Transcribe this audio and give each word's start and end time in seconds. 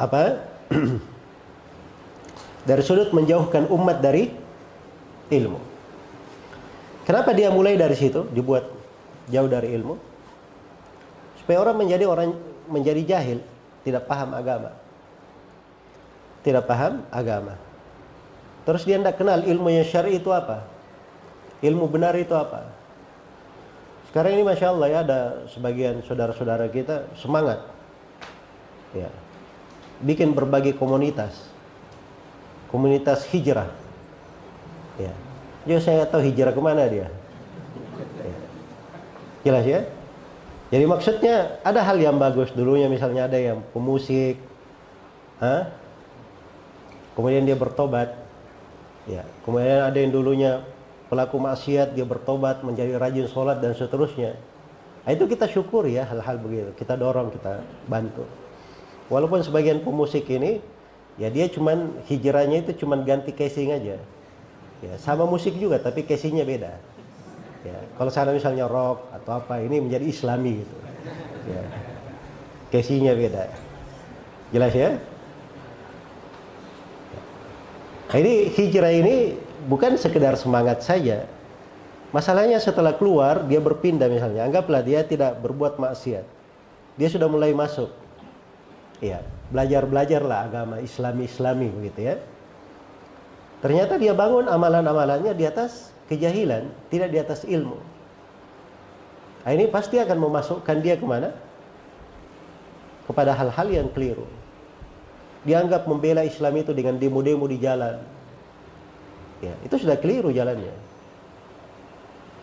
apa? 0.00 0.48
dari 2.68 2.82
sudut 2.84 3.12
menjauhkan 3.12 3.68
umat 3.68 4.00
dari 4.00 4.32
ilmu. 5.28 5.60
Kenapa 7.04 7.36
dia 7.36 7.52
mulai 7.52 7.76
dari 7.76 7.96
situ, 7.96 8.24
dibuat 8.32 8.68
jauh 9.28 9.50
dari 9.50 9.74
ilmu? 9.76 9.94
Supaya 11.42 11.58
orang 11.60 11.76
menjadi 11.80 12.04
orang 12.06 12.30
menjadi 12.70 13.02
jahil, 13.02 13.38
tidak 13.82 14.06
paham 14.06 14.36
agama. 14.36 14.70
Tidak 16.40 16.64
paham 16.64 17.04
agama. 17.12 17.58
Terus 18.64 18.86
dia 18.86 19.00
tidak 19.00 19.18
kenal 19.18 19.42
ilmu 19.44 19.68
yang 19.72 19.84
syar'i 19.84 20.20
itu 20.20 20.30
apa? 20.30 20.64
Ilmu 21.60 21.90
benar 21.90 22.16
itu 22.16 22.32
apa? 22.32 22.70
Sekarang 24.08 24.36
ini 24.36 24.42
Masya 24.46 24.66
Allah 24.72 24.88
ya 24.88 24.98
ada 25.04 25.20
sebagian 25.50 26.02
saudara-saudara 26.06 26.66
kita 26.72 27.10
semangat. 27.18 27.62
Ya. 28.94 29.10
Bikin 30.00 30.32
berbagai 30.32 30.76
komunitas. 30.76 31.48
Komunitas 32.72 33.26
hijrah. 33.28 33.68
Ya. 34.96 35.12
Jadi 35.68 35.80
saya 35.84 36.02
tahu 36.08 36.24
hijrah 36.24 36.52
ke 36.56 36.62
mana 36.62 36.88
dia. 36.88 37.08
Ya. 38.20 38.38
Jelas 39.44 39.64
ya? 39.66 39.80
Jadi 40.70 40.84
maksudnya 40.86 41.58
ada 41.66 41.82
hal 41.82 41.98
yang 41.98 42.16
bagus 42.16 42.54
dulunya 42.54 42.86
misalnya 42.86 43.26
ada 43.26 43.36
yang 43.36 43.60
pemusik. 43.74 44.38
Hah? 45.42 45.68
Kemudian 47.18 47.44
dia 47.44 47.58
bertobat. 47.58 48.14
Ya. 49.04 49.26
Kemudian 49.42 49.90
ada 49.90 49.98
yang 49.98 50.14
dulunya 50.14 50.62
pelaku 51.10 51.42
maksiat 51.42 51.98
dia 51.98 52.06
bertobat 52.06 52.62
menjadi 52.62 52.94
rajin 52.94 53.26
sholat 53.26 53.58
dan 53.58 53.74
seterusnya 53.74 54.38
nah, 55.02 55.10
itu 55.10 55.26
kita 55.26 55.50
syukur 55.50 55.90
ya 55.90 56.06
hal-hal 56.06 56.38
begitu 56.38 56.70
kita 56.78 56.94
dorong 56.94 57.34
kita 57.34 57.66
bantu 57.90 58.22
walaupun 59.10 59.42
sebagian 59.44 59.82
pemusik 59.82 60.24
ini 60.30 60.62
ya 61.20 61.28
dia 61.28 61.50
cuman 61.50 62.00
hijrahnya 62.08 62.64
itu 62.64 62.86
cuman 62.86 63.04
ganti 63.04 63.34
casing 63.34 63.74
aja 63.74 63.98
ya 64.80 64.94
sama 64.96 65.28
musik 65.28 65.52
juga 65.60 65.76
tapi 65.82 66.06
casingnya 66.06 66.46
beda 66.46 66.72
ya 67.66 67.76
kalau 68.00 68.08
sana 68.08 68.32
misalnya 68.32 68.64
rock 68.64 69.04
atau 69.12 69.42
apa 69.42 69.60
ini 69.60 69.84
menjadi 69.84 70.06
islami 70.08 70.64
gitu 70.64 70.76
ya 71.52 71.62
casingnya 72.72 73.12
beda 73.12 73.44
jelas 74.54 74.72
ya 74.72 74.96
nah, 78.08 78.16
ini 78.16 78.48
hijrah 78.56 78.94
ini 78.94 79.16
bukan 79.66 79.98
sekedar 80.00 80.38
semangat 80.38 80.80
saja. 80.80 81.28
Masalahnya 82.10 82.58
setelah 82.58 82.96
keluar 82.96 83.46
dia 83.46 83.62
berpindah 83.62 84.10
misalnya, 84.10 84.42
anggaplah 84.42 84.82
dia 84.82 85.04
tidak 85.06 85.38
berbuat 85.38 85.78
maksiat. 85.78 86.26
Dia 86.98 87.08
sudah 87.10 87.30
mulai 87.30 87.54
masuk. 87.54 87.90
Ya, 89.00 89.24
belajar-belajarlah 89.48 90.38
agama 90.44 90.76
Islami-Islami 90.84 91.68
begitu 91.72 92.00
ya. 92.12 92.16
Ternyata 93.64 93.96
dia 93.96 94.12
bangun 94.12 94.48
amalan-amalannya 94.48 95.32
di 95.36 95.44
atas 95.44 95.92
kejahilan, 96.08 96.68
tidak 96.92 97.08
di 97.12 97.18
atas 97.20 97.44
ilmu. 97.44 97.76
Nah, 99.40 99.52
ini 99.56 99.68
pasti 99.72 99.96
akan 99.96 100.16
memasukkan 100.20 100.76
dia 100.84 101.00
ke 101.00 101.04
mana? 101.08 101.32
Kepada 103.08 103.32
hal-hal 103.32 103.68
yang 103.72 103.88
keliru. 103.90 104.28
Dianggap 105.48 105.88
membela 105.88 106.20
Islam 106.20 106.60
itu 106.60 106.76
dengan 106.76 107.00
demo-demo 107.00 107.48
di 107.48 107.56
jalan, 107.56 107.96
Ya, 109.40 109.56
itu 109.64 109.72
sudah 109.80 109.96
keliru 109.96 110.28
jalannya. 110.28 110.72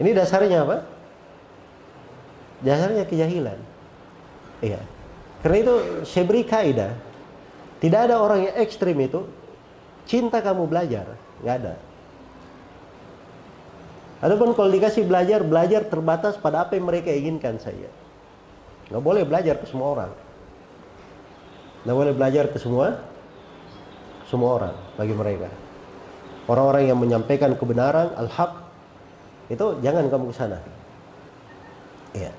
Ini 0.01 0.17
dasarnya 0.17 0.65
apa? 0.65 0.77
Dasarnya 2.65 3.05
kejahilan. 3.05 3.57
Iya. 4.65 4.81
Karena 5.41 5.57
itu 5.61 5.75
saya 6.03 6.23
beri 6.25 6.43
kaidah. 6.43 6.93
Tidak 7.77 7.99
ada 8.09 8.17
orang 8.17 8.49
yang 8.49 8.55
ekstrim 8.57 8.97
itu 8.97 9.21
cinta 10.09 10.41
kamu 10.41 10.65
belajar, 10.65 11.13
nggak 11.45 11.55
ada. 11.61 11.75
Adapun 14.17 14.57
kalau 14.57 14.73
dikasih 14.73 15.05
belajar, 15.05 15.45
belajar 15.45 15.85
terbatas 15.85 16.41
pada 16.41 16.65
apa 16.65 16.73
yang 16.73 16.89
mereka 16.89 17.13
inginkan 17.13 17.61
saja. 17.61 17.85
Nggak 18.89 19.03
boleh 19.05 19.23
belajar 19.29 19.61
ke 19.61 19.65
semua 19.69 19.93
orang. 19.93 20.11
Nggak 21.85 21.97
boleh 22.01 22.13
belajar 22.17 22.45
ke 22.49 22.57
semua 22.57 22.97
semua 24.25 24.49
orang 24.57 24.75
bagi 24.97 25.13
mereka 25.13 25.47
orang-orang 26.47 26.83
yang 26.89 26.99
menyampaikan 26.99 27.53
kebenaran 27.53 28.15
al-haq 28.15 28.63
itu 29.47 29.79
jangan 29.83 30.11
kamu 30.11 30.31
ke 30.31 30.35
sana. 30.35 30.59
Ya. 32.15 32.31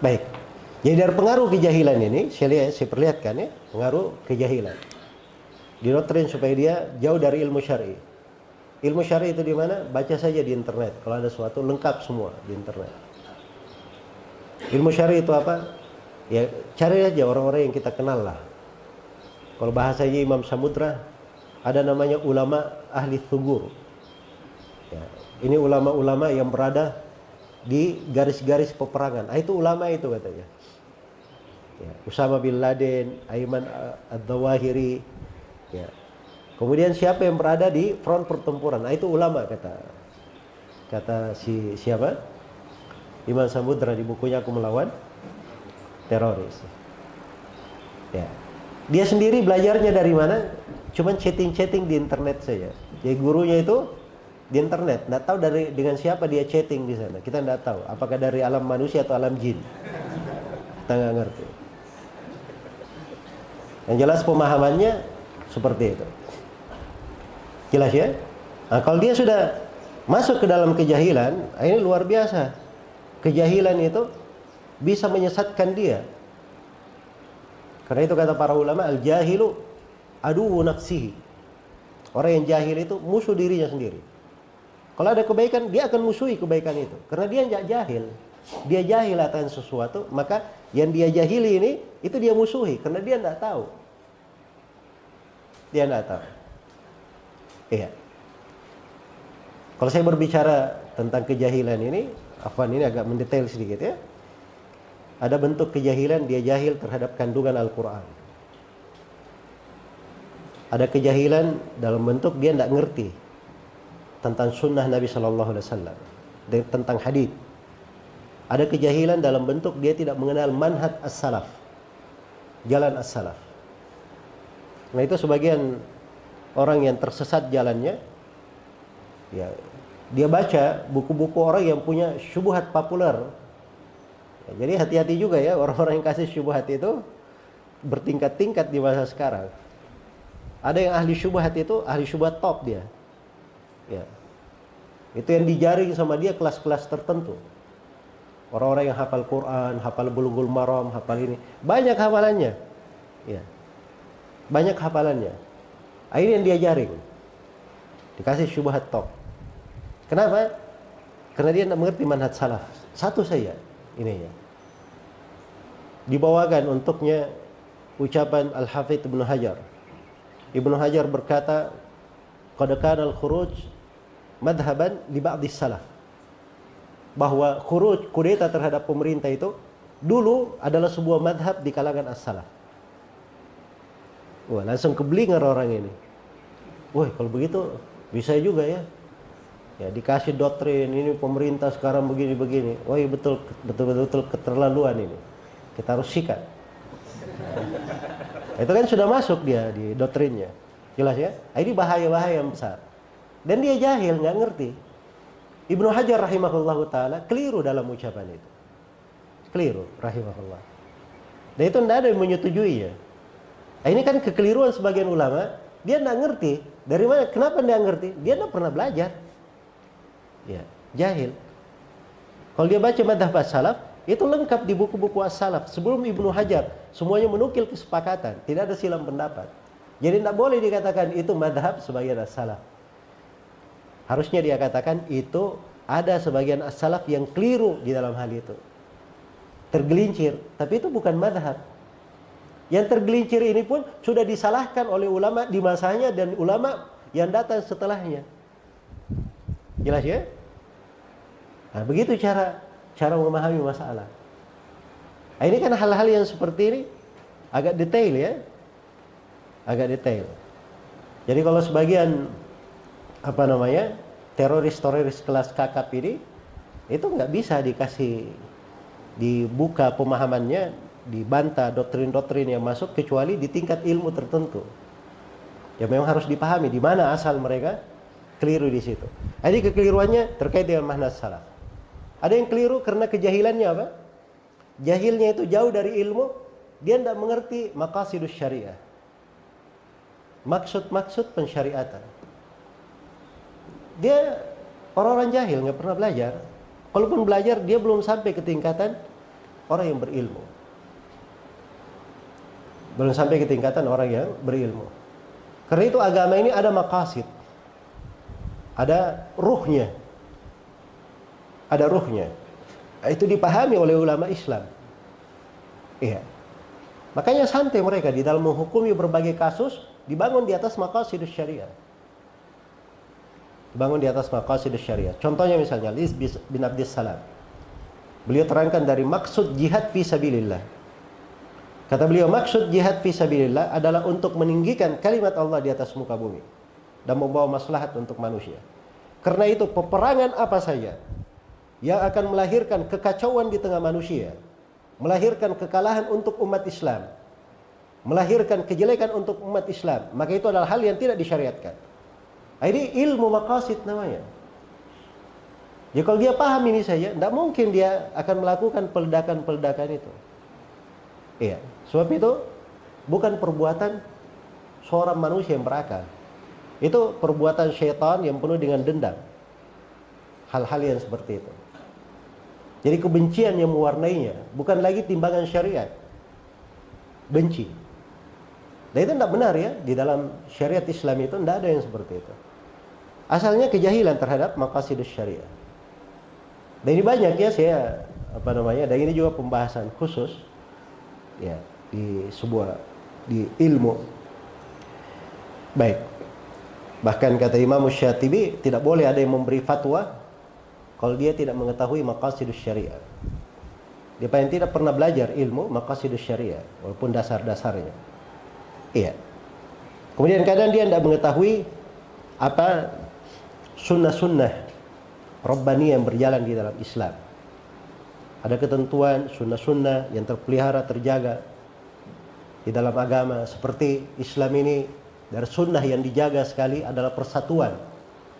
Baik. 0.00 0.24
Jadi 0.78 0.94
dari 0.94 1.10
pengaruh 1.10 1.50
kejahilan 1.50 1.98
ini 1.98 2.30
saya 2.30 2.48
lihat 2.54 2.70
saya 2.70 2.86
perlihatkan 2.86 3.34
ya, 3.34 3.48
pengaruh 3.74 4.14
kejahilan. 4.30 4.78
Didoktrin 5.82 6.30
supaya 6.30 6.52
dia 6.54 6.74
jauh 7.02 7.18
dari 7.18 7.42
ilmu 7.42 7.58
syar'i. 7.58 7.94
Ilmu 8.82 9.02
syar'i 9.02 9.34
itu 9.34 9.42
di 9.42 9.54
mana? 9.54 9.82
Baca 9.90 10.14
saja 10.14 10.38
di 10.38 10.54
internet. 10.54 11.02
Kalau 11.02 11.18
ada 11.18 11.26
sesuatu 11.26 11.62
lengkap 11.66 12.06
semua 12.06 12.30
di 12.46 12.54
internet. 12.54 12.90
Ilmu 14.70 14.90
syar'i 14.94 15.18
itu 15.18 15.34
apa? 15.34 15.74
Ya 16.30 16.46
cari 16.78 17.02
aja 17.02 17.26
orang-orang 17.26 17.70
yang 17.70 17.74
kita 17.74 17.90
kenal 17.90 18.22
lah. 18.22 18.38
Kalau 19.58 19.74
bahasanya 19.74 20.22
Imam 20.22 20.46
Samudra, 20.46 21.02
ada 21.66 21.82
namanya 21.82 22.22
ulama 22.22 22.86
ahli 22.94 23.18
thugur. 23.26 23.66
Ya, 24.94 25.02
ini 25.42 25.58
ulama-ulama 25.58 26.30
yang 26.30 26.54
berada 26.54 27.02
di 27.66 27.98
garis-garis 28.14 28.70
peperangan. 28.70 29.26
Ah, 29.26 29.38
itu 29.42 29.58
ulama 29.58 29.90
itu 29.90 30.06
katanya. 30.06 30.46
Ya, 31.78 31.92
Usama 32.10 32.42
bin 32.42 32.58
Laden, 32.58 33.22
Aiman 33.30 33.62
ad-Dawahiri. 34.10 34.98
Ya. 35.70 35.86
Kemudian 36.58 36.90
siapa 36.90 37.22
yang 37.22 37.38
berada 37.38 37.70
di 37.70 37.94
front 38.02 38.26
pertempuran? 38.26 38.82
Nah, 38.82 38.90
itu 38.90 39.06
ulama 39.06 39.46
kata 39.46 39.78
kata 40.90 41.38
si 41.38 41.78
siapa? 41.78 42.18
Iman 43.28 43.46
Samudra 43.46 43.92
di 43.92 44.02
bukunya 44.02 44.40
aku 44.42 44.50
melawan 44.50 44.90
teroris. 46.10 46.58
Ya. 48.10 48.26
Dia 48.88 49.04
sendiri 49.04 49.44
belajarnya 49.44 49.92
dari 49.92 50.16
mana? 50.16 50.48
Cuman 50.96 51.20
chatting-chatting 51.20 51.84
di 51.84 51.94
internet 52.00 52.40
saja. 52.40 52.72
Jadi 53.04 53.14
gurunya 53.20 53.60
itu 53.60 53.84
di 54.48 54.56
internet, 54.64 55.04
nggak 55.12 55.28
tahu 55.28 55.36
dari 55.44 55.68
dengan 55.76 56.00
siapa 56.00 56.24
dia 56.24 56.40
chatting 56.48 56.88
di 56.88 56.96
sana. 56.96 57.20
Kita 57.20 57.44
nggak 57.44 57.60
tahu. 57.68 57.80
Apakah 57.84 58.16
dari 58.16 58.40
alam 58.40 58.64
manusia 58.64 59.04
atau 59.04 59.20
alam 59.20 59.36
jin? 59.36 59.60
Kita 60.88 60.92
nggak 60.96 61.14
ngerti. 61.20 61.57
Yang 63.88 63.96
jelas 64.04 64.20
pemahamannya 64.22 65.00
seperti 65.48 65.96
itu. 65.96 66.06
Jelas 67.72 67.92
ya? 67.92 68.12
Nah, 68.68 68.80
kalau 68.84 69.00
dia 69.00 69.16
sudah 69.16 69.56
masuk 70.04 70.44
ke 70.44 70.46
dalam 70.48 70.76
kejahilan, 70.76 71.32
nah 71.56 71.64
ini 71.64 71.80
luar 71.80 72.04
biasa. 72.04 72.52
Kejahilan 73.24 73.80
itu 73.80 74.12
bisa 74.78 75.08
menyesatkan 75.08 75.72
dia. 75.72 76.04
Karena 77.88 78.04
itu 78.04 78.14
kata 78.14 78.36
para 78.36 78.52
ulama, 78.52 78.84
al-jahilu 78.84 79.56
adu 80.20 80.60
nafsihi. 80.60 81.12
Orang 82.12 82.40
yang 82.40 82.44
jahil 82.44 82.76
itu 82.76 82.96
musuh 83.00 83.32
dirinya 83.36 83.68
sendiri. 83.68 84.00
Kalau 84.96 85.14
ada 85.14 85.22
kebaikan, 85.24 85.72
dia 85.72 85.88
akan 85.88 86.00
musuhi 86.04 86.36
kebaikan 86.36 86.76
itu. 86.76 86.96
Karena 87.08 87.26
dia 87.30 87.40
tidak 87.46 87.64
jahil. 87.68 88.04
Dia 88.64 88.82
jahil 88.84 89.18
akan 89.20 89.44
sesuatu, 89.52 90.08
maka 90.08 90.44
yang 90.72 90.90
dia 90.90 91.12
jahili 91.12 91.60
ini, 91.60 91.72
itu 92.04 92.16
dia 92.18 92.32
musuhi. 92.34 92.78
Karena 92.78 93.00
dia 93.02 93.16
tidak 93.18 93.38
tahu. 93.42 93.64
Dia 95.74 95.84
tidak 95.84 96.04
tahu. 96.06 96.24
Iya. 97.68 97.88
Kalau 99.78 99.90
saya 99.94 100.04
berbicara 100.04 100.56
tentang 100.98 101.22
kejahilan 101.22 101.78
ini, 101.78 102.02
Afwan 102.42 102.74
ini 102.74 102.82
agak 102.86 103.06
mendetail 103.06 103.46
sedikit 103.46 103.78
ya. 103.78 103.94
Ada 105.18 105.34
bentuk 105.38 105.74
kejahilan, 105.74 106.30
dia 106.30 106.38
jahil 106.42 106.78
terhadap 106.78 107.18
kandungan 107.18 107.58
Al-Quran 107.58 108.18
ada 110.68 110.84
kejahilan 110.84 111.56
dalam 111.80 112.04
bentuk 112.04 112.36
dia 112.36 112.52
tidak 112.52 112.68
ngerti 112.68 113.08
tentang 114.20 114.52
sunnah 114.52 114.84
Nabi 114.84 115.08
Shallallahu 115.08 115.50
Alaihi 115.56 115.64
Wasallam 115.64 115.96
tentang 116.68 116.98
hadis. 117.00 117.32
Ada 118.48 118.64
kejahilan 118.64 119.20
dalam 119.20 119.44
bentuk 119.44 119.76
dia 119.80 119.92
tidak 119.92 120.16
mengenal 120.16 120.52
manhaj 120.52 120.96
as-salaf. 121.04 121.48
Jalan 122.66 122.98
as-salaf. 122.98 123.38
Nah 124.96 125.02
itu 125.04 125.14
sebagian 125.20 125.78
orang 126.56 126.82
yang 126.82 126.96
tersesat 126.96 127.52
jalannya, 127.52 128.00
ya 129.30 129.48
dia 130.08 130.24
baca 130.24 130.88
buku-buku 130.88 131.38
orang 131.38 131.68
yang 131.68 131.80
punya 131.84 132.16
syubhat 132.32 132.72
populer. 132.72 133.28
Ya, 134.48 134.52
jadi 134.64 134.72
hati-hati 134.80 135.14
juga 135.20 135.36
ya 135.36 135.60
orang-orang 135.60 136.00
yang 136.00 136.06
kasih 136.06 136.24
syubhat 136.24 136.64
itu 136.72 137.04
bertingkat-tingkat 137.84 138.72
di 138.72 138.80
masa 138.80 139.04
sekarang. 139.04 139.52
Ada 140.64 140.78
yang 140.80 140.94
ahli 140.96 141.14
syubhat 141.14 141.52
itu 141.54 141.84
ahli 141.84 142.08
syubhat 142.08 142.40
top 142.40 142.64
dia. 142.64 142.82
Ya. 143.92 144.08
Itu 145.12 145.28
yang 145.28 145.44
dijaring 145.44 145.92
sama 145.92 146.16
dia 146.16 146.32
kelas-kelas 146.32 146.88
tertentu. 146.88 147.36
Orang-orang 148.48 148.88
yang 148.88 148.96
hafal 148.96 149.28
Quran, 149.28 149.76
hafal 149.84 150.08
Bulughul 150.08 150.48
Maram, 150.48 150.88
hafal 150.88 151.20
ini, 151.20 151.36
banyak 151.60 151.96
hafalannya. 152.00 152.56
Ya. 153.28 153.42
Banyak 154.48 154.76
hafalannya. 154.80 155.36
Akhirnya 156.08 156.40
dia 156.40 156.56
jaring. 156.56 156.92
Dikasih 158.16 158.48
syubhat 158.48 158.88
top. 158.88 159.12
Kenapa? 160.08 160.56
Karena 161.36 161.50
dia 161.52 161.64
tidak 161.68 161.78
mengerti 161.78 162.02
manhaj 162.08 162.32
salaf. 162.32 162.64
Satu 162.96 163.20
saja 163.20 163.52
ini 164.00 164.24
ya. 164.24 164.32
Dibawakan 166.08 166.80
untuknya 166.80 167.28
ucapan 168.00 168.48
Al-Hafidh 168.56 169.04
Ibnu 169.04 169.22
Hajar. 169.28 169.60
Ibnu 170.56 170.74
Hajar 170.80 171.04
berkata, 171.04 171.76
"Qad 172.56 172.72
al-khuruj 172.80 173.52
madhaban 174.40 175.04
li 175.12 175.20
ba'dis 175.20 175.52
salaf." 175.52 175.97
Bahwa 177.18 177.58
khuruj 177.66 178.14
kudeta 178.14 178.46
terhadap 178.46 178.86
pemerintah 178.86 179.26
itu 179.26 179.58
dulu 179.98 180.54
adalah 180.62 180.86
sebuah 180.86 181.18
madhab 181.18 181.66
di 181.66 181.74
kalangan 181.74 182.14
as-salaf. 182.14 182.46
Wah, 184.48 184.62
langsung 184.64 184.94
keblinger 184.94 185.42
orang 185.42 185.68
ini. 185.84 185.92
Wah, 186.96 187.10
kalau 187.12 187.28
begitu 187.28 187.74
bisa 188.14 188.32
juga 188.40 188.64
ya. 188.64 188.80
Ya, 189.78 189.94
dikasih 189.94 190.34
doktrin 190.34 190.90
ini 190.90 191.14
pemerintah 191.14 191.70
sekarang 191.70 192.08
begini-begini. 192.10 192.82
Wah, 192.88 192.98
iya 192.98 193.06
betul 193.06 193.38
betul 193.62 193.94
betul 193.94 194.22
keterlaluan 194.26 194.96
ini. 194.98 195.18
Kita 195.78 195.94
harus 195.94 196.10
sikat. 196.10 196.40
Nah, 198.56 198.62
itu 198.64 198.72
kan 198.74 198.86
sudah 198.90 199.06
masuk 199.06 199.46
dia 199.46 199.70
di 199.70 199.94
doktrinnya. 199.94 200.50
Jelas 200.98 201.14
ya? 201.14 201.30
Ini 201.54 201.70
bahaya-bahaya 201.78 202.42
yang 202.42 202.50
besar. 202.50 202.82
Dan 203.46 203.62
dia 203.62 203.78
jahil, 203.78 204.18
nggak 204.18 204.34
ngerti. 204.34 204.68
Ibnu 205.68 205.88
Hajar 205.92 206.24
rahimahullah 206.24 206.78
taala 206.88 207.16
keliru 207.28 207.60
dalam 207.60 207.84
ucapan 207.88 208.32
itu. 208.32 208.48
Keliru 209.52 209.84
rahimahullah. 210.00 210.60
Dan 211.60 211.64
itu 211.68 211.78
tidak 211.84 211.96
ada 212.00 212.06
yang 212.08 212.20
menyetujui 212.20 212.74
ya. 212.88 212.92
Nah, 213.84 213.88
ini 213.92 214.02
kan 214.02 214.18
kekeliruan 214.18 214.74
sebagian 214.74 215.06
ulama, 215.06 215.60
dia 215.86 216.00
tidak 216.00 216.16
ngerti. 216.18 216.52
Dari 216.88 217.04
mana? 217.04 217.28
Kenapa 217.28 217.60
dia 217.60 217.78
ngerti? 217.78 218.08
Dia 218.24 218.34
tidak 218.40 218.50
pernah 218.50 218.70
belajar. 218.72 219.10
Ya, 220.48 220.62
jahil. 220.96 221.36
Kalau 222.56 222.66
dia 222.66 222.80
baca 222.80 223.02
madhab 223.04 223.36
salaf, 223.44 223.76
itu 224.08 224.24
lengkap 224.24 224.64
di 224.64 224.72
buku-buku 224.72 225.20
as-salaf. 225.20 225.68
Sebelum 225.68 226.00
Ibnu 226.00 226.32
Hajar, 226.32 226.72
semuanya 226.96 227.28
menukil 227.28 227.68
kesepakatan. 227.68 228.40
Tidak 228.48 228.64
ada 228.64 228.72
silam 228.72 229.04
pendapat. 229.04 229.52
Jadi 230.00 230.24
tidak 230.24 230.32
boleh 230.32 230.58
dikatakan 230.64 231.12
itu 231.12 231.36
madhab 231.36 231.84
sebagian 231.84 232.16
as-salaf. 232.24 232.56
Harusnya 234.08 234.40
dia 234.40 234.56
katakan 234.56 235.04
itu 235.12 235.60
ada 235.84 236.16
sebagian 236.16 236.64
as-salaf 236.64 237.04
yang 237.04 237.28
keliru 237.28 237.84
di 237.84 237.92
dalam 237.92 238.16
hal 238.16 238.32
itu. 238.32 238.56
Tergelincir. 239.68 240.40
Tapi 240.56 240.80
itu 240.80 240.88
bukan 240.88 241.12
madhab. 241.12 241.60
Yang 242.72 242.96
tergelincir 242.96 243.40
ini 243.44 243.64
pun 243.64 243.84
sudah 244.00 244.24
disalahkan 244.24 244.88
oleh 244.88 245.08
ulama 245.08 245.44
di 245.48 245.60
masanya 245.60 246.08
dan 246.12 246.36
ulama 246.40 246.88
yang 247.12 247.28
datang 247.28 247.60
setelahnya. 247.64 248.24
Jelas 249.80 250.04
ya? 250.04 250.24
Nah, 251.72 251.84
begitu 251.84 252.16
cara 252.16 252.64
cara 252.96 253.14
memahami 253.16 253.60
masalah. 253.60 254.08
Nah, 255.38 255.44
ini 255.44 255.56
kan 255.60 255.72
hal-hal 255.72 256.08
yang 256.08 256.24
seperti 256.24 256.62
ini 256.68 256.80
agak 257.52 257.76
detail 257.76 258.12
ya. 258.12 258.32
Agak 259.68 259.92
detail. 259.92 260.24
Jadi 261.28 261.40
kalau 261.44 261.60
sebagian 261.60 262.28
apa 263.22 263.42
namanya 263.44 263.98
teroris-teroris 264.38 265.22
kelas 265.26 265.50
kakap 265.50 265.90
ini 265.94 266.22
itu 266.86 267.06
nggak 267.06 267.30
bisa 267.34 267.58
dikasih 267.58 268.30
dibuka 269.18 269.90
pemahamannya 269.98 270.72
dibantah 271.08 271.74
doktrin-doktrin 271.74 272.54
yang 272.54 272.62
masuk 272.62 272.94
kecuali 272.94 273.34
di 273.34 273.50
tingkat 273.50 273.82
ilmu 273.82 274.14
tertentu. 274.14 274.62
Ya 275.78 275.86
memang 275.90 276.06
harus 276.06 276.26
dipahami 276.26 276.70
di 276.70 276.78
mana 276.78 277.10
asal 277.14 277.38
mereka 277.42 277.82
keliru 278.38 278.70
di 278.70 278.78
situ. 278.78 279.06
Jadi 279.42 279.58
kekeliruannya 279.70 280.38
terkait 280.38 280.66
dengan 280.66 280.86
makna 280.86 281.10
salah. 281.10 281.42
Ada 282.18 282.34
yang 282.34 282.50
keliru 282.50 282.82
karena 282.82 283.06
kejahilannya 283.06 283.66
apa? 283.66 283.86
Jahilnya 284.82 285.34
itu 285.34 285.42
jauh 285.50 285.70
dari 285.74 285.98
ilmu, 286.02 286.30
dia 286.82 286.98
tidak 286.98 287.18
mengerti 287.18 287.74
maqasidus 287.74 288.34
syariah. 288.34 288.78
Maksud-maksud 290.46 291.34
pensyariatan. 291.34 292.17
Dia 293.98 294.38
orang-orang 294.94 295.34
jahil, 295.34 295.58
nggak 295.66 295.78
pernah 295.78 295.94
belajar. 295.98 296.32
Kalaupun 296.94 297.26
belajar, 297.26 297.60
dia 297.62 297.78
belum 297.78 298.00
sampai 298.00 298.30
ke 298.32 298.42
tingkatan 298.42 298.94
orang 299.68 299.86
yang 299.92 299.98
berilmu. 299.98 300.42
Belum 302.98 303.14
sampai 303.14 303.42
ke 303.42 303.46
tingkatan 303.46 303.86
orang 303.86 304.08
yang 304.10 304.28
berilmu. 304.42 304.86
Karena 305.68 305.84
itu 305.84 305.98
agama 306.00 306.34
ini 306.40 306.50
ada 306.50 306.72
makasid. 306.72 307.26
Ada 308.74 309.28
ruhnya. 309.36 309.92
Ada 311.68 311.86
ruhnya. 311.86 312.32
Itu 313.06 313.28
dipahami 313.28 313.76
oleh 313.78 313.94
ulama 313.94 314.26
Islam. 314.26 314.66
Iya. 316.02 316.22
Makanya 317.14 317.50
santai 317.50 317.82
mereka 317.82 318.14
di 318.14 318.22
dalam 318.22 318.42
menghukumi 318.42 318.94
berbagai 318.94 319.34
kasus 319.34 319.78
dibangun 320.06 320.46
di 320.46 320.54
atas 320.54 320.78
maqasid 320.78 321.22
syariah. 321.26 321.70
Dibangun 323.76 324.00
di 324.00 324.08
atas 324.08 324.32
maqasid 324.32 324.72
syariah. 324.80 325.12
Contohnya 325.20 325.60
misalnya 325.60 325.92
Liz 325.92 326.16
bin 326.48 326.62
Abdis 326.64 326.88
Salam. 326.88 327.20
Beliau 328.24 328.44
terangkan 328.48 328.84
dari 328.84 329.04
maksud 329.04 329.56
jihad 329.56 329.88
fi 329.92 330.04
sabilillah 330.04 330.78
Kata 331.88 332.04
beliau, 332.04 332.28
maksud 332.28 332.68
jihad 332.68 333.00
fi 333.00 333.16
sabilillah 333.16 333.72
adalah 333.72 334.04
untuk 334.04 334.36
meninggikan 334.36 335.00
kalimat 335.00 335.32
Allah 335.40 335.64
di 335.64 335.72
atas 335.72 335.96
muka 335.96 336.12
bumi 336.20 336.44
dan 337.08 337.16
membawa 337.16 337.48
maslahat 337.48 337.96
untuk 337.96 338.20
manusia. 338.20 338.60
Karena 339.24 339.48
itu 339.48 339.64
peperangan 339.64 340.36
apa 340.36 340.60
saja 340.60 341.00
yang 341.80 342.04
akan 342.04 342.36
melahirkan 342.36 342.84
kekacauan 342.92 343.48
di 343.48 343.56
tengah 343.56 343.80
manusia, 343.80 344.36
melahirkan 345.00 345.56
kekalahan 345.56 346.12
untuk 346.12 346.36
umat 346.44 346.60
Islam, 346.68 347.08
melahirkan 348.04 348.68
kejelekan 348.68 349.08
untuk 349.16 349.40
umat 349.40 349.64
Islam, 349.72 350.12
maka 350.12 350.36
itu 350.36 350.44
adalah 350.44 350.68
hal 350.68 350.84
yang 350.84 351.00
tidak 351.00 351.16
disyariatkan. 351.16 351.72
Ini 352.58 352.98
ilmu 353.06 353.30
maqasid 353.30 353.86
namanya. 353.86 354.22
Jadi 355.94 356.04
kalau 356.04 356.18
dia 356.20 356.32
paham 356.34 356.62
ini 356.68 356.82
saja, 356.84 357.14
tidak 357.14 357.32
mungkin 357.32 357.72
dia 357.72 358.12
akan 358.12 358.44
melakukan 358.44 358.84
peledakan-peledakan 358.92 359.88
itu. 359.96 360.12
Iya. 361.38 361.58
Sebab 361.88 362.08
itu 362.12 362.30
bukan 363.08 363.40
perbuatan 363.40 364.02
seorang 364.84 365.16
manusia 365.16 365.56
yang 365.56 365.64
berakal. 365.64 366.04
Itu 366.82 367.16
perbuatan 367.18 367.72
syaitan 367.72 368.20
yang 368.26 368.42
penuh 368.42 368.58
dengan 368.60 368.82
dendam. 368.84 369.16
Hal-hal 370.52 370.80
yang 370.82 371.00
seperti 371.00 371.40
itu. 371.40 371.52
Jadi 372.78 372.96
kebencian 373.02 373.58
yang 373.58 373.74
mewarnainya 373.74 374.38
bukan 374.54 374.78
lagi 374.78 375.02
timbangan 375.02 375.46
syariat. 375.48 375.90
Benci. 377.26 377.66
Dan 378.94 379.00
itu 379.04 379.12
tidak 379.14 379.30
benar 379.30 379.54
ya. 379.56 379.74
Di 379.82 379.92
dalam 379.96 380.30
syariat 380.52 380.84
Islam 380.86 381.16
itu 381.22 381.34
tidak 381.38 381.56
ada 381.64 381.68
yang 381.68 381.82
seperti 381.82 382.12
itu. 382.22 382.34
Asalnya 383.28 383.68
kejahilan 383.68 384.16
terhadap 384.16 384.56
maqasidus 384.56 385.08
syariah. 385.12 385.44
Dan 386.80 386.96
ini 386.96 387.04
banyak 387.04 387.34
ya 387.36 387.50
saya 387.52 387.78
apa 388.32 388.50
namanya 388.56 388.88
dan 388.88 388.96
ini 389.02 389.12
juga 389.12 389.36
pembahasan 389.36 389.92
khusus 390.00 390.32
ya 391.42 391.60
di 391.92 392.24
sebuah 392.32 392.80
di 393.28 393.44
ilmu. 393.60 394.00
Baik. 395.76 395.98
Bahkan 397.04 397.38
kata 397.38 397.60
Imam 397.60 397.84
Syatibi 397.92 398.58
tidak 398.58 398.82
boleh 398.82 399.06
ada 399.06 399.20
yang 399.20 399.30
memberi 399.36 399.62
fatwa 399.62 400.18
kalau 400.98 401.14
dia 401.14 401.30
tidak 401.36 401.54
mengetahui 401.54 402.02
maqasidus 402.02 402.58
syariah. 402.58 402.98
Dia 404.18 404.26
yang 404.26 404.50
tidak 404.50 404.74
pernah 404.74 404.90
belajar 404.90 405.30
ilmu 405.30 405.70
maqasidus 405.70 406.18
syariah 406.18 406.64
walaupun 406.82 407.14
dasar-dasarnya. 407.14 407.94
Iya. 408.90 409.14
Kemudian 410.18 410.42
kadang 410.42 410.74
dia 410.74 410.90
tidak 410.90 411.06
mengetahui 411.06 411.62
apa 412.42 412.90
sunnah-sunnah 413.78 414.52
Rabbani 415.46 415.94
yang 415.94 416.02
berjalan 416.02 416.42
di 416.42 416.52
dalam 416.52 416.74
Islam. 416.82 417.14
Ada 418.42 418.54
ketentuan 418.58 419.30
sunnah-sunnah 419.30 420.10
yang 420.14 420.26
terpelihara, 420.26 420.82
terjaga 420.86 421.42
di 422.66 422.70
dalam 422.74 422.94
agama 422.94 423.46
seperti 423.46 424.02
Islam 424.18 424.52
ini 424.58 424.76
dari 425.30 425.46
sunnah 425.46 425.82
yang 425.82 426.02
dijaga 426.02 426.42
sekali 426.42 426.82
adalah 426.82 427.14
persatuan, 427.14 427.74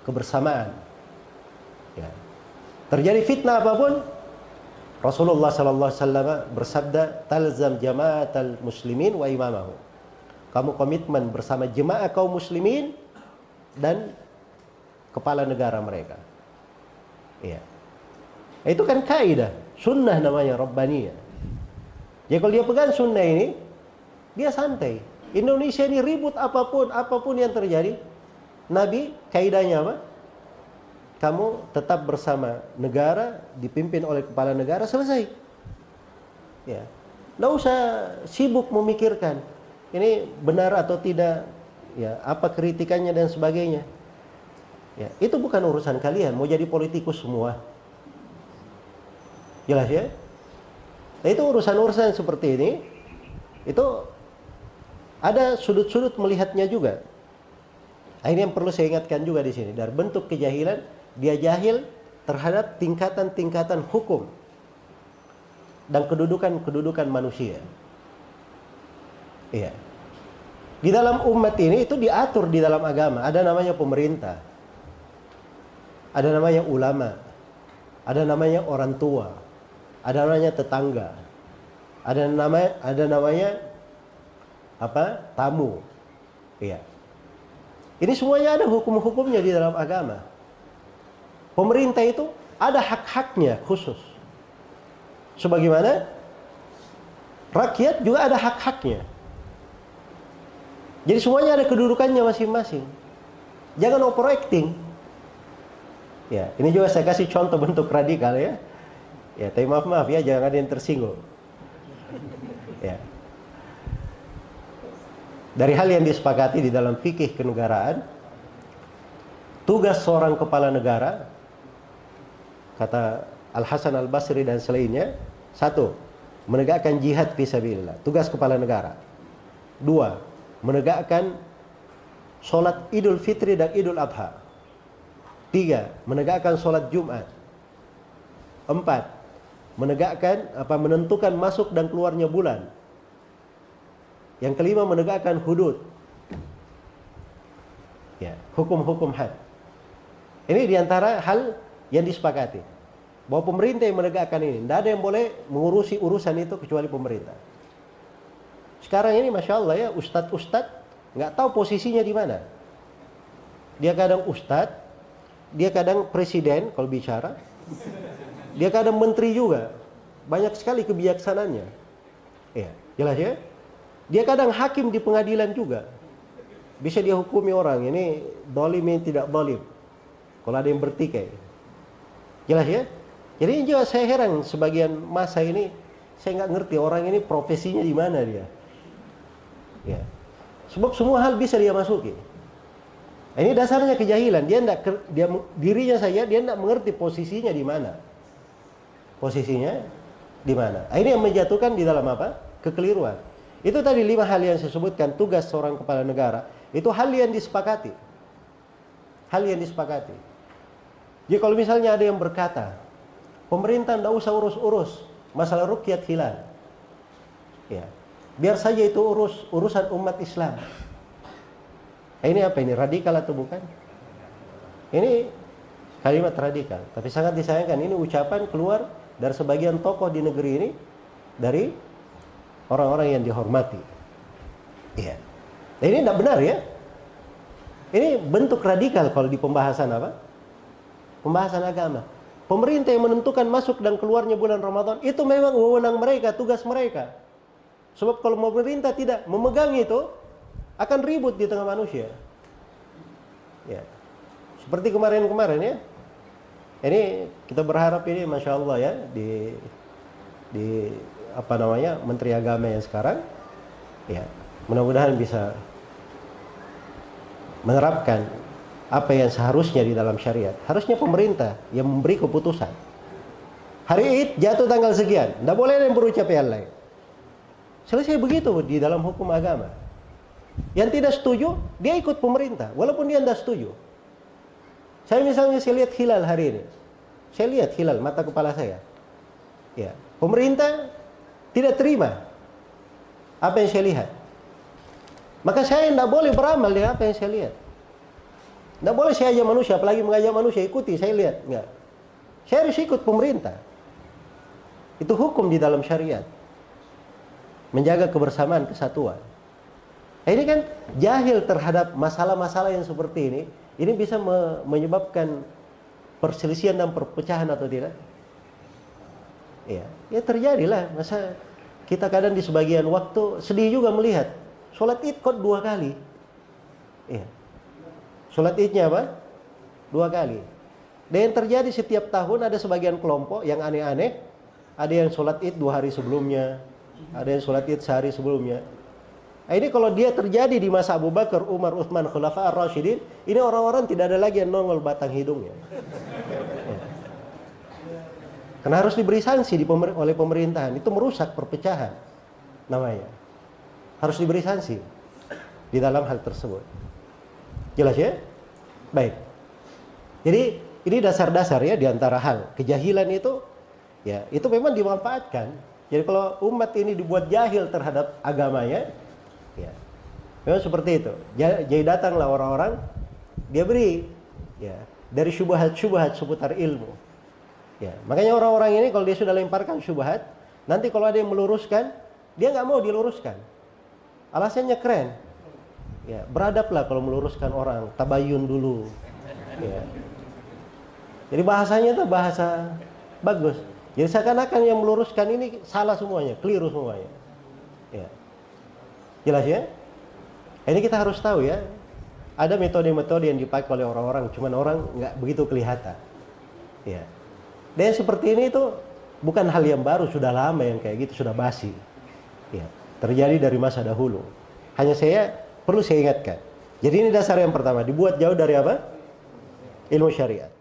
kebersamaan. 0.03 0.75
Ya. 1.95 2.11
Terjadi 2.89 3.21
fitnah 3.27 3.63
apa 3.63 3.73
pun, 3.75 3.93
Rasulullah 4.99 5.55
sallallahu 5.55 5.91
alaihi 5.95 6.51
bersabda, 6.55 7.31
"Talzam 7.31 7.79
jama'atal 7.79 8.59
muslimin 8.65 9.15
wa 9.15 9.31
imamahu." 9.31 9.75
Kamu 10.51 10.75
komitmen 10.75 11.31
bersama 11.31 11.69
jemaah 11.71 12.09
kaum 12.11 12.35
muslimin 12.35 12.97
dan 13.79 14.17
kepala 15.19 15.43
negara 15.43 15.83
mereka. 15.83 16.15
Iya. 17.43 17.59
Itu 18.63 18.87
kan 18.87 19.03
kaidah, 19.03 19.51
sunnah 19.75 20.23
namanya 20.23 20.55
Rabbaniyah. 20.55 21.17
Jadi 22.31 22.39
kalau 22.39 22.53
dia 22.55 22.65
pegang 22.67 22.93
sunnah 22.95 23.27
ini, 23.27 23.47
dia 24.39 24.55
santai. 24.55 25.03
Indonesia 25.35 25.85
ini 25.85 25.99
ribut 26.01 26.39
apa 26.39 26.71
pun, 26.71 26.89
apa 26.95 27.19
pun 27.21 27.35
yang 27.37 27.51
terjadi, 27.51 27.99
Nabi 28.71 29.13
kaidahnya 29.35 29.83
apa? 29.83 29.95
Kamu 31.19 31.75
tetap 31.75 32.07
bersama 32.07 32.63
negara, 32.79 33.43
dipimpin 33.59 34.07
oleh 34.07 34.23
kepala 34.23 34.55
negara, 34.55 34.87
selesai. 34.87 35.27
Ya. 36.63 36.87
Nggak 37.39 37.53
usah 37.55 37.79
sibuk 38.27 38.71
memikirkan 38.71 39.43
ini 39.89 40.29
benar 40.45 40.77
atau 40.77 41.01
tidak, 41.01 41.49
ya 41.97 42.21
apa 42.21 42.53
kritikannya 42.53 43.13
dan 43.17 43.33
sebagainya. 43.33 43.83
Ya, 44.99 45.15
itu 45.23 45.39
bukan 45.39 45.63
urusan 45.63 46.03
kalian. 46.03 46.35
Mau 46.35 46.45
jadi 46.45 46.67
politikus 46.67 47.23
semua. 47.23 47.63
Jelas 49.71 49.87
ya? 49.87 50.11
Nah, 51.23 51.29
itu 51.31 51.39
urusan-urusan 51.39 52.19
seperti 52.19 52.59
ini. 52.59 52.71
Itu 53.63 54.11
ada 55.23 55.55
sudut-sudut 55.55 56.19
melihatnya 56.19 56.67
juga. 56.67 57.07
Nah, 58.27 58.29
ini 58.35 58.43
yang 58.43 58.51
perlu 58.51 58.75
saya 58.75 58.91
ingatkan 58.91 59.23
juga 59.23 59.47
di 59.47 59.55
sini. 59.55 59.71
Dari 59.71 59.95
bentuk 59.95 60.27
kejahilan, 60.27 60.83
dia 61.15 61.39
jahil 61.39 61.87
terhadap 62.27 62.83
tingkatan-tingkatan 62.83 63.87
hukum 63.95 64.27
dan 65.87 66.11
kedudukan-kedudukan 66.11 67.07
manusia. 67.07 67.63
Iya. 69.55 69.71
Di 70.79 70.91
dalam 70.91 71.23
umat 71.27 71.55
ini 71.59 71.87
itu 71.87 71.95
diatur 71.95 72.51
di 72.51 72.59
dalam 72.59 72.83
agama. 72.83 73.23
Ada 73.23 73.47
namanya 73.47 73.75
pemerintah. 73.79 74.48
Ada 76.13 76.33
namanya 76.33 76.63
ulama. 76.65 77.11
Ada 78.09 78.25
namanya 78.25 78.65
orang 78.65 78.97
tua. 78.97 79.37
Ada 80.01 80.25
namanya 80.25 80.51
tetangga. 80.55 81.09
Ada 82.07 82.25
namanya 82.31 82.71
ada 82.81 83.05
namanya 83.05 83.49
apa? 84.81 85.29
tamu. 85.37 85.85
Iya. 86.63 86.81
Ini 87.99 88.13
semuanya 88.15 88.57
ada 88.57 88.65
hukum-hukumnya 88.65 89.43
di 89.43 89.51
dalam 89.51 89.75
agama. 89.75 90.23
Pemerintah 91.59 92.07
itu 92.07 92.31
ada 92.57 92.79
hak-haknya 92.79 93.59
khusus. 93.67 93.99
Sebagaimana 95.35 96.07
rakyat 97.51 98.07
juga 98.07 98.31
ada 98.31 98.39
hak-haknya. 98.39 99.03
Jadi 101.07 101.19
semuanya 101.19 101.59
ada 101.59 101.65
kedudukannya 101.67 102.23
masing-masing. 102.23 102.87
Jangan 103.79 104.03
overacting. 104.07 104.88
Ya, 106.29 106.53
ini 106.61 106.69
juga 106.77 106.93
saya 106.93 107.09
kasih 107.09 107.29
contoh 107.33 107.57
bentuk 107.57 107.89
radikal 107.89 108.37
ya. 108.37 108.61
Ya, 109.41 109.49
tapi 109.49 109.65
maaf 109.65 109.89
maaf 109.89 110.09
ya, 110.13 110.21
jangan 110.21 110.51
ada 110.51 110.57
yang 110.61 110.69
tersinggung. 110.69 111.17
Ya. 112.85 113.01
Dari 115.59 115.75
hal 115.75 115.89
yang 115.91 116.05
disepakati 116.05 116.63
di 116.63 116.71
dalam 116.71 117.01
fikih 117.01 117.35
kenegaraan, 117.35 118.05
tugas 119.65 120.05
seorang 120.05 120.37
kepala 120.39 120.71
negara, 120.71 121.27
kata 122.77 123.27
Al 123.57 123.65
Hasan 123.67 123.97
Al 123.97 124.07
Basri 124.07 124.45
dan 124.47 124.63
selainnya, 124.63 125.17
satu, 125.57 125.97
menegakkan 126.47 127.03
jihad 127.03 127.35
fisabilillah, 127.35 127.99
tugas 128.07 128.31
kepala 128.31 128.55
negara. 128.55 128.95
Dua, 129.83 130.19
menegakkan 130.63 131.35
sholat 132.43 132.91
Idul 132.95 133.19
Fitri 133.19 133.59
dan 133.59 133.75
Idul 133.75 133.99
Adha. 133.99 134.48
Tiga, 135.49 135.93
menegakkan 136.05 136.61
sholat 136.61 136.93
Jumat. 136.93 137.25
Empat, 138.69 139.09
menegakkan 139.81 140.53
apa 140.53 140.75
menentukan 140.77 141.33
masuk 141.33 141.73
dan 141.73 141.89
keluarnya 141.89 142.29
bulan. 142.29 142.69
Yang 144.45 144.55
kelima 144.61 144.85
menegakkan 144.85 145.41
hudud. 145.41 145.81
Ya, 148.21 148.35
hukum-hukum 148.59 149.15
had. 149.15 149.33
Ini 150.51 150.69
di 150.69 150.75
antara 150.77 151.23
hal 151.23 151.57
yang 151.89 152.05
disepakati. 152.05 152.61
Bahwa 153.29 153.45
pemerintah 153.45 153.85
yang 153.85 153.99
menegakkan 154.01 154.41
ini. 154.41 154.65
Tidak 154.65 154.79
ada 154.85 154.89
yang 154.89 155.01
boleh 155.05 155.33
mengurusi 155.53 156.01
urusan 156.01 156.37
itu 156.41 156.57
kecuali 156.57 156.89
pemerintah. 156.89 157.37
Sekarang 158.81 159.13
ini 159.17 159.29
Masya 159.29 159.55
Allah 159.59 159.77
ya, 159.77 159.89
ustadz-ustadz 159.93 160.77
nggak 161.13 161.35
tahu 161.35 161.49
posisinya 161.57 162.01
di 162.01 162.15
mana. 162.15 162.41
Dia 163.79 163.93
kadang 163.95 164.27
ustadz, 164.27 164.88
dia 165.55 165.73
kadang 165.73 166.09
presiden 166.13 166.69
kalau 166.77 166.89
bicara, 166.89 167.37
dia 168.57 168.69
kadang 168.69 168.97
menteri 169.01 169.33
juga. 169.33 169.73
Banyak 170.29 170.53
sekali 170.61 170.85
kebijaksanaannya. 170.85 171.67
Ya, 172.53 172.69
jelas 173.01 173.17
ya? 173.17 173.33
Dia 174.13 174.23
kadang 174.29 174.53
hakim 174.53 174.93
di 174.93 175.01
pengadilan 175.01 175.57
juga. 175.57 175.89
Bisa 176.79 177.01
dia 177.01 177.17
hukumi 177.17 177.51
orang, 177.51 177.89
ini 177.89 178.23
dolim 178.53 178.85
ini 178.85 179.01
tidak 179.03 179.29
dolim. 179.33 179.61
Kalau 180.45 180.57
ada 180.57 180.69
yang 180.69 180.81
bertikai. 180.81 181.29
Jelas 182.49 182.69
ya? 182.69 182.83
Jadi 183.39 183.53
juga 183.69 183.85
saya 183.89 184.05
heran 184.05 184.43
sebagian 184.45 184.93
masa 184.95 185.41
ini, 185.45 185.73
saya 186.19 186.43
nggak 186.43 186.51
ngerti 186.51 186.77
orang 186.77 187.07
ini 187.09 187.19
profesinya 187.23 187.81
di 187.81 187.95
mana 187.95 188.19
dia. 188.25 188.45
Ya. 189.87 190.01
Sebab 190.69 190.93
semua 190.93 191.25
hal 191.25 191.41
bisa 191.41 191.57
dia 191.57 191.73
masuki. 191.73 192.13
Ini 193.39 193.55
dasarnya 193.55 193.95
kejahilan. 193.95 194.51
Dia 194.51 194.59
tidak 194.59 194.79
dia 195.15 195.31
dirinya 195.55 195.95
saya 195.95 196.27
dia 196.27 196.43
tidak 196.43 196.59
mengerti 196.59 196.91
posisinya 196.91 197.55
di 197.55 197.63
mana. 197.63 197.95
Posisinya 199.23 199.79
di 200.43 200.55
mana. 200.59 200.91
Ini 200.91 201.15
yang 201.15 201.23
menjatuhkan 201.23 201.79
di 201.79 201.87
dalam 201.87 202.03
apa? 202.11 202.35
Kekeliruan. 202.67 203.15
Itu 203.63 203.79
tadi 203.79 204.03
lima 204.03 204.27
hal 204.27 204.43
yang 204.43 204.59
saya 204.59 204.75
sebutkan 204.75 205.15
tugas 205.15 205.47
seorang 205.47 205.79
kepala 205.79 206.03
negara. 206.03 206.51
Itu 206.75 206.91
hal 206.91 207.15
yang 207.15 207.31
disepakati. 207.31 207.95
Hal 209.31 209.43
yang 209.47 209.63
disepakati. 209.63 210.15
Jadi 211.31 211.39
kalau 211.39 211.55
misalnya 211.55 211.95
ada 211.95 212.03
yang 212.03 212.19
berkata, 212.19 212.75
pemerintah 213.47 213.95
tidak 213.95 214.15
usah 214.19 214.35
urus-urus 214.35 215.07
masalah 215.31 215.69
rukyat 215.71 216.03
hilal. 216.11 216.43
Ya. 217.71 217.87
Biar 218.35 218.59
saja 218.59 218.83
itu 218.83 218.99
urus 218.99 219.47
urusan 219.55 219.95
umat 219.95 220.19
Islam. 220.19 220.59
Ini 222.23 222.41
apa 222.43 222.59
ini? 222.59 222.73
Radikal 222.75 223.15
atau 223.15 223.35
bukan? 223.35 223.63
Ini 224.91 225.31
kalimat 226.03 226.35
radikal. 226.35 226.83
Tapi 226.95 227.09
sangat 227.13 227.39
disayangkan 227.39 227.79
ini 227.79 227.95
ucapan 227.95 228.49
keluar 228.51 228.91
dari 229.19 229.35
sebagian 229.35 229.79
tokoh 229.79 230.11
di 230.11 230.23
negeri 230.23 230.51
ini 230.59 230.69
dari 231.39 231.71
orang-orang 232.71 233.19
yang 233.19 233.23
dihormati. 233.23 233.81
Iya. 234.99 235.17
Nah, 235.79 235.87
ini 235.87 235.99
tidak 236.03 236.17
benar 236.19 236.39
ya. 236.43 236.57
Ini 237.89 238.21
bentuk 238.21 238.61
radikal 238.61 239.09
kalau 239.15 239.31
di 239.31 239.39
pembahasan 239.39 239.89
apa? 239.95 240.11
Pembahasan 241.23 241.63
agama. 241.65 242.03
Pemerintah 242.49 242.97
yang 242.97 243.05
menentukan 243.05 243.45
masuk 243.45 243.85
dan 243.85 244.01
keluarnya 244.01 244.33
bulan 244.35 244.59
Ramadan 244.65 244.99
itu 245.05 245.21
memang 245.23 245.53
wewenang 245.53 246.01
mereka, 246.01 246.33
tugas 246.33 246.65
mereka. 246.65 247.13
Sebab 247.97 248.25
kalau 248.25 248.41
pemerintah 248.41 248.97
tidak 248.97 249.29
memegang 249.29 249.77
itu, 249.77 250.09
akan 250.79 250.99
ribut 251.03 251.35
di 251.35 251.51
tengah 251.51 251.67
manusia. 251.67 252.07
Ya. 253.67 253.83
Seperti 254.63 254.95
kemarin-kemarin 254.95 255.61
ya. 255.61 255.77
Ini 256.79 257.27
kita 257.51 257.67
berharap 257.67 258.07
ini 258.07 258.23
masya 258.23 258.55
Allah 258.55 258.77
ya 258.79 258.93
di 259.11 259.51
di 260.55 260.95
apa 261.35 261.59
namanya 261.59 261.99
Menteri 262.07 262.31
Agama 262.33 262.71
yang 262.71 262.81
sekarang 262.81 263.19
ya 264.07 264.23
mudah-mudahan 264.71 265.19
bisa 265.19 265.59
menerapkan 267.67 268.23
apa 268.89 269.11
yang 269.13 269.29
seharusnya 269.29 269.83
di 269.83 269.93
dalam 269.93 270.17
syariat. 270.17 270.55
Harusnya 270.71 270.95
pemerintah 270.95 271.59
yang 271.75 271.85
memberi 271.85 272.17
keputusan. 272.17 272.71
Hari 273.89 274.05
Id 274.05 274.31
jatuh 274.39 274.69
tanggal 274.69 274.93
sekian, 274.93 275.33
tidak 275.33 275.57
boleh 275.57 275.81
ada 275.81 275.85
yang 275.89 275.97
berucap 275.97 276.29
yang 276.29 276.49
lain. 276.49 276.69
Selesai 277.89 278.21
begitu 278.21 278.53
di 278.61 278.77
dalam 278.77 279.01
hukum 279.01 279.29
agama. 279.33 279.73
Yang 280.77 280.89
tidak 281.01 281.13
setuju, 281.19 281.59
dia 281.83 281.99
ikut 281.99 282.23
pemerintah, 282.23 282.71
walaupun 282.75 283.11
dia 283.11 283.19
tidak 283.19 283.39
setuju. 283.41 283.75
Saya 285.09 285.25
misalnya 285.25 285.59
saya 285.59 285.75
lihat 285.83 285.93
hilal 285.97 286.23
hari 286.23 286.45
ini. 286.55 286.63
Saya 287.33 287.49
lihat 287.49 287.73
hilal 287.75 287.99
mata 287.99 288.21
kepala 288.21 288.53
saya. 288.53 288.77
Ya, 289.73 289.97
pemerintah 290.21 290.93
tidak 291.57 291.81
terima 291.81 292.29
apa 293.41 293.57
yang 293.63 293.71
saya 293.71 293.85
lihat. 293.87 294.09
Maka 295.47 295.63
saya 295.63 295.89
tidak 295.89 296.09
boleh 296.11 296.35
beramal 296.35 296.71
dengan 296.75 296.99
apa 296.99 297.09
yang 297.09 297.17
saya 297.17 297.31
lihat. 297.31 297.55
Tidak 298.79 298.95
boleh 298.95 299.15
saya 299.15 299.35
aja 299.35 299.43
manusia, 299.43 299.75
apalagi 299.79 300.03
mengajak 300.03 300.33
manusia 300.35 300.63
ikuti, 300.63 300.95
saya 300.99 301.15
lihat. 301.15 301.43
Enggak. 301.47 301.67
Saya 302.47 302.59
harus 302.67 302.79
ikut 302.79 303.03
pemerintah. 303.03 303.59
Itu 304.99 305.15
hukum 305.15 305.51
di 305.51 305.59
dalam 305.59 305.83
syariat. 305.83 306.27
Menjaga 307.71 308.11
kebersamaan, 308.11 308.67
kesatuan. 308.67 309.19
Nah, 310.29 310.37
ini 310.37 310.45
kan 310.45 310.61
jahil 311.01 311.41
terhadap 311.41 311.97
masalah-masalah 311.97 312.69
yang 312.69 312.85
seperti 312.85 313.33
ini. 313.33 313.43
Ini 313.81 313.97
bisa 313.97 314.21
me 314.21 314.61
menyebabkan 314.69 315.41
perselisihan 316.21 316.77
dan 316.77 316.93
perpecahan 316.93 317.49
atau 317.49 317.65
tidak? 317.65 317.97
Ya, 319.65 319.89
ya 320.13 320.21
terjadilah. 320.21 320.93
Masa 320.93 321.33
kita 321.89 322.13
kadang 322.13 322.37
di 322.37 322.45
sebagian 322.45 322.85
waktu 322.93 323.41
sedih 323.41 323.81
juga 323.81 323.89
melihat 323.89 324.37
sholat 324.77 325.01
id 325.01 325.17
kok 325.17 325.41
dua 325.41 325.65
kali. 325.65 325.97
Ya. 327.09 327.25
Sholat 328.29 328.61
idnya 328.61 328.93
apa? 328.93 329.17
Dua 329.89 330.13
kali. 330.13 330.45
Dan 331.09 331.33
yang 331.33 331.35
terjadi 331.41 331.73
setiap 331.73 332.13
tahun 332.13 332.53
ada 332.53 332.61
sebagian 332.61 333.01
kelompok 333.01 333.49
yang 333.49 333.65
aneh-aneh. 333.65 334.21
Ada 334.77 334.93
yang 334.93 335.09
sholat 335.09 335.41
id 335.41 335.57
dua 335.57 335.81
hari 335.81 335.89
sebelumnya. 335.89 336.61
Ada 337.17 337.41
yang 337.41 337.43
sholat 337.49 337.65
id 337.65 337.81
sehari 337.81 338.13
sebelumnya. 338.13 338.61
Nah, 339.49 339.57
ini 339.57 339.73
kalau 339.73 339.89
dia 339.97 340.13
terjadi 340.13 340.61
di 340.61 340.69
masa 340.69 341.01
Abu 341.01 341.09
Bakar, 341.09 341.41
Umar, 341.49 341.73
Uthman, 341.73 342.05
Khulafa 342.05 342.53
ar-Rashidin, 342.53 343.01
ini 343.25 343.41
orang-orang 343.41 343.89
tidak 343.89 344.13
ada 344.13 344.21
lagi 344.21 344.45
yang 344.45 344.53
nongol 344.53 344.85
batang 344.85 345.09
hidungnya. 345.09 345.57
Ya. 345.57 346.77
Karena 348.61 348.85
harus 348.85 348.93
diberi 348.99 349.25
sanksi 349.25 349.57
di 349.57 349.65
pemer 349.65 349.97
oleh 349.97 350.13
pemerintahan. 350.13 350.77
Itu 350.77 350.93
merusak 350.93 351.33
perpecahan 351.33 351.97
namanya. 352.69 353.09
Harus 354.05 354.21
diberi 354.21 354.45
sanksi 354.45 354.77
di 355.73 355.79
dalam 355.81 356.05
hal 356.05 356.21
tersebut. 356.21 356.61
Jelas 357.73 357.97
ya? 357.97 358.21
Baik. 358.93 359.17
Jadi 360.29 360.43
ini 360.85 360.97
dasar-dasar 361.01 361.65
ya 361.65 361.81
di 361.81 361.89
antara 361.89 362.21
hal. 362.21 362.53
Kejahilan 362.53 363.09
itu 363.09 363.41
ya 364.05 364.29
itu 364.29 364.45
memang 364.53 364.77
dimanfaatkan. 364.77 365.55
Jadi 365.89 366.03
kalau 366.05 366.37
umat 366.53 366.77
ini 366.77 366.93
dibuat 366.93 367.33
jahil 367.33 367.73
terhadap 367.73 368.21
agamanya, 368.21 368.93
Ya. 369.59 369.73
Memang 370.47 370.63
seperti 370.63 371.03
itu. 371.03 371.13
Jadi 371.37 371.83
datanglah 371.85 372.31
orang-orang, 372.31 372.79
dia 373.51 373.67
beri 373.67 374.07
ya 374.63 374.79
dari 375.13 375.35
syubhat-syubhat 375.35 376.17
seputar 376.17 376.55
ilmu. 376.57 376.89
Ya, 377.79 377.95
makanya 378.11 378.35
orang-orang 378.35 378.75
ini 378.75 378.89
kalau 378.91 379.07
dia 379.07 379.15
sudah 379.15 379.31
lemparkan 379.31 379.79
syubhat, 379.79 380.27
nanti 380.67 380.91
kalau 380.91 381.07
ada 381.07 381.19
yang 381.19 381.31
meluruskan, 381.31 381.95
dia 382.35 382.49
nggak 382.51 382.67
mau 382.67 382.83
diluruskan. 382.83 383.39
Alasannya 384.35 384.77
keren. 384.83 385.15
Ya, 386.09 386.25
beradablah 386.27 386.89
kalau 386.89 387.05
meluruskan 387.05 387.53
orang, 387.53 387.93
tabayun 387.95 388.49
dulu. 388.49 388.89
Ya. 389.61 389.85
Jadi 391.29 391.43
bahasanya 391.45 391.93
itu 391.93 392.05
bahasa 392.09 392.73
bagus. 393.21 393.61
Jadi 393.95 394.09
seakan-akan 394.09 394.63
yang 394.65 394.79
meluruskan 394.81 395.29
ini 395.29 395.61
salah 395.69 395.95
semuanya, 395.99 396.35
keliru 396.41 396.73
semuanya. 396.73 397.11
Jelas 399.29 399.45
ya? 399.45 399.69
Ini 400.65 400.81
kita 400.81 401.05
harus 401.05 401.21
tahu 401.21 401.45
ya. 401.45 401.61
Ada 402.41 402.57
metode-metode 402.57 403.29
yang 403.29 403.37
dipakai 403.37 403.69
oleh 403.77 403.85
orang-orang, 403.85 404.33
cuman 404.33 404.53
orang 404.57 404.77
nggak 404.97 405.13
begitu 405.21 405.43
kelihatan. 405.45 405.97
Ya. 406.89 407.05
Dan 407.77 407.93
seperti 407.93 408.33
ini 408.33 408.49
itu 408.49 408.73
bukan 409.21 409.53
hal 409.53 409.61
yang 409.67 409.85
baru, 409.85 410.09
sudah 410.09 410.33
lama 410.33 410.65
yang 410.65 410.81
kayak 410.81 411.05
gitu, 411.05 411.21
sudah 411.27 411.37
basi. 411.37 411.75
Ya. 412.55 412.65
Terjadi 413.05 413.37
dari 413.37 413.59
masa 413.61 413.85
dahulu. 413.85 414.25
Hanya 414.81 414.95
saya 414.97 415.35
perlu 415.67 415.85
saya 415.85 416.09
ingatkan. 416.09 416.39
Jadi 416.79 416.95
ini 416.95 417.09
dasar 417.11 417.37
yang 417.43 417.51
pertama, 417.51 417.83
dibuat 417.83 418.17
jauh 418.23 418.39
dari 418.39 418.55
apa? 418.55 418.79
Ilmu 419.91 420.09
syariat. 420.15 420.58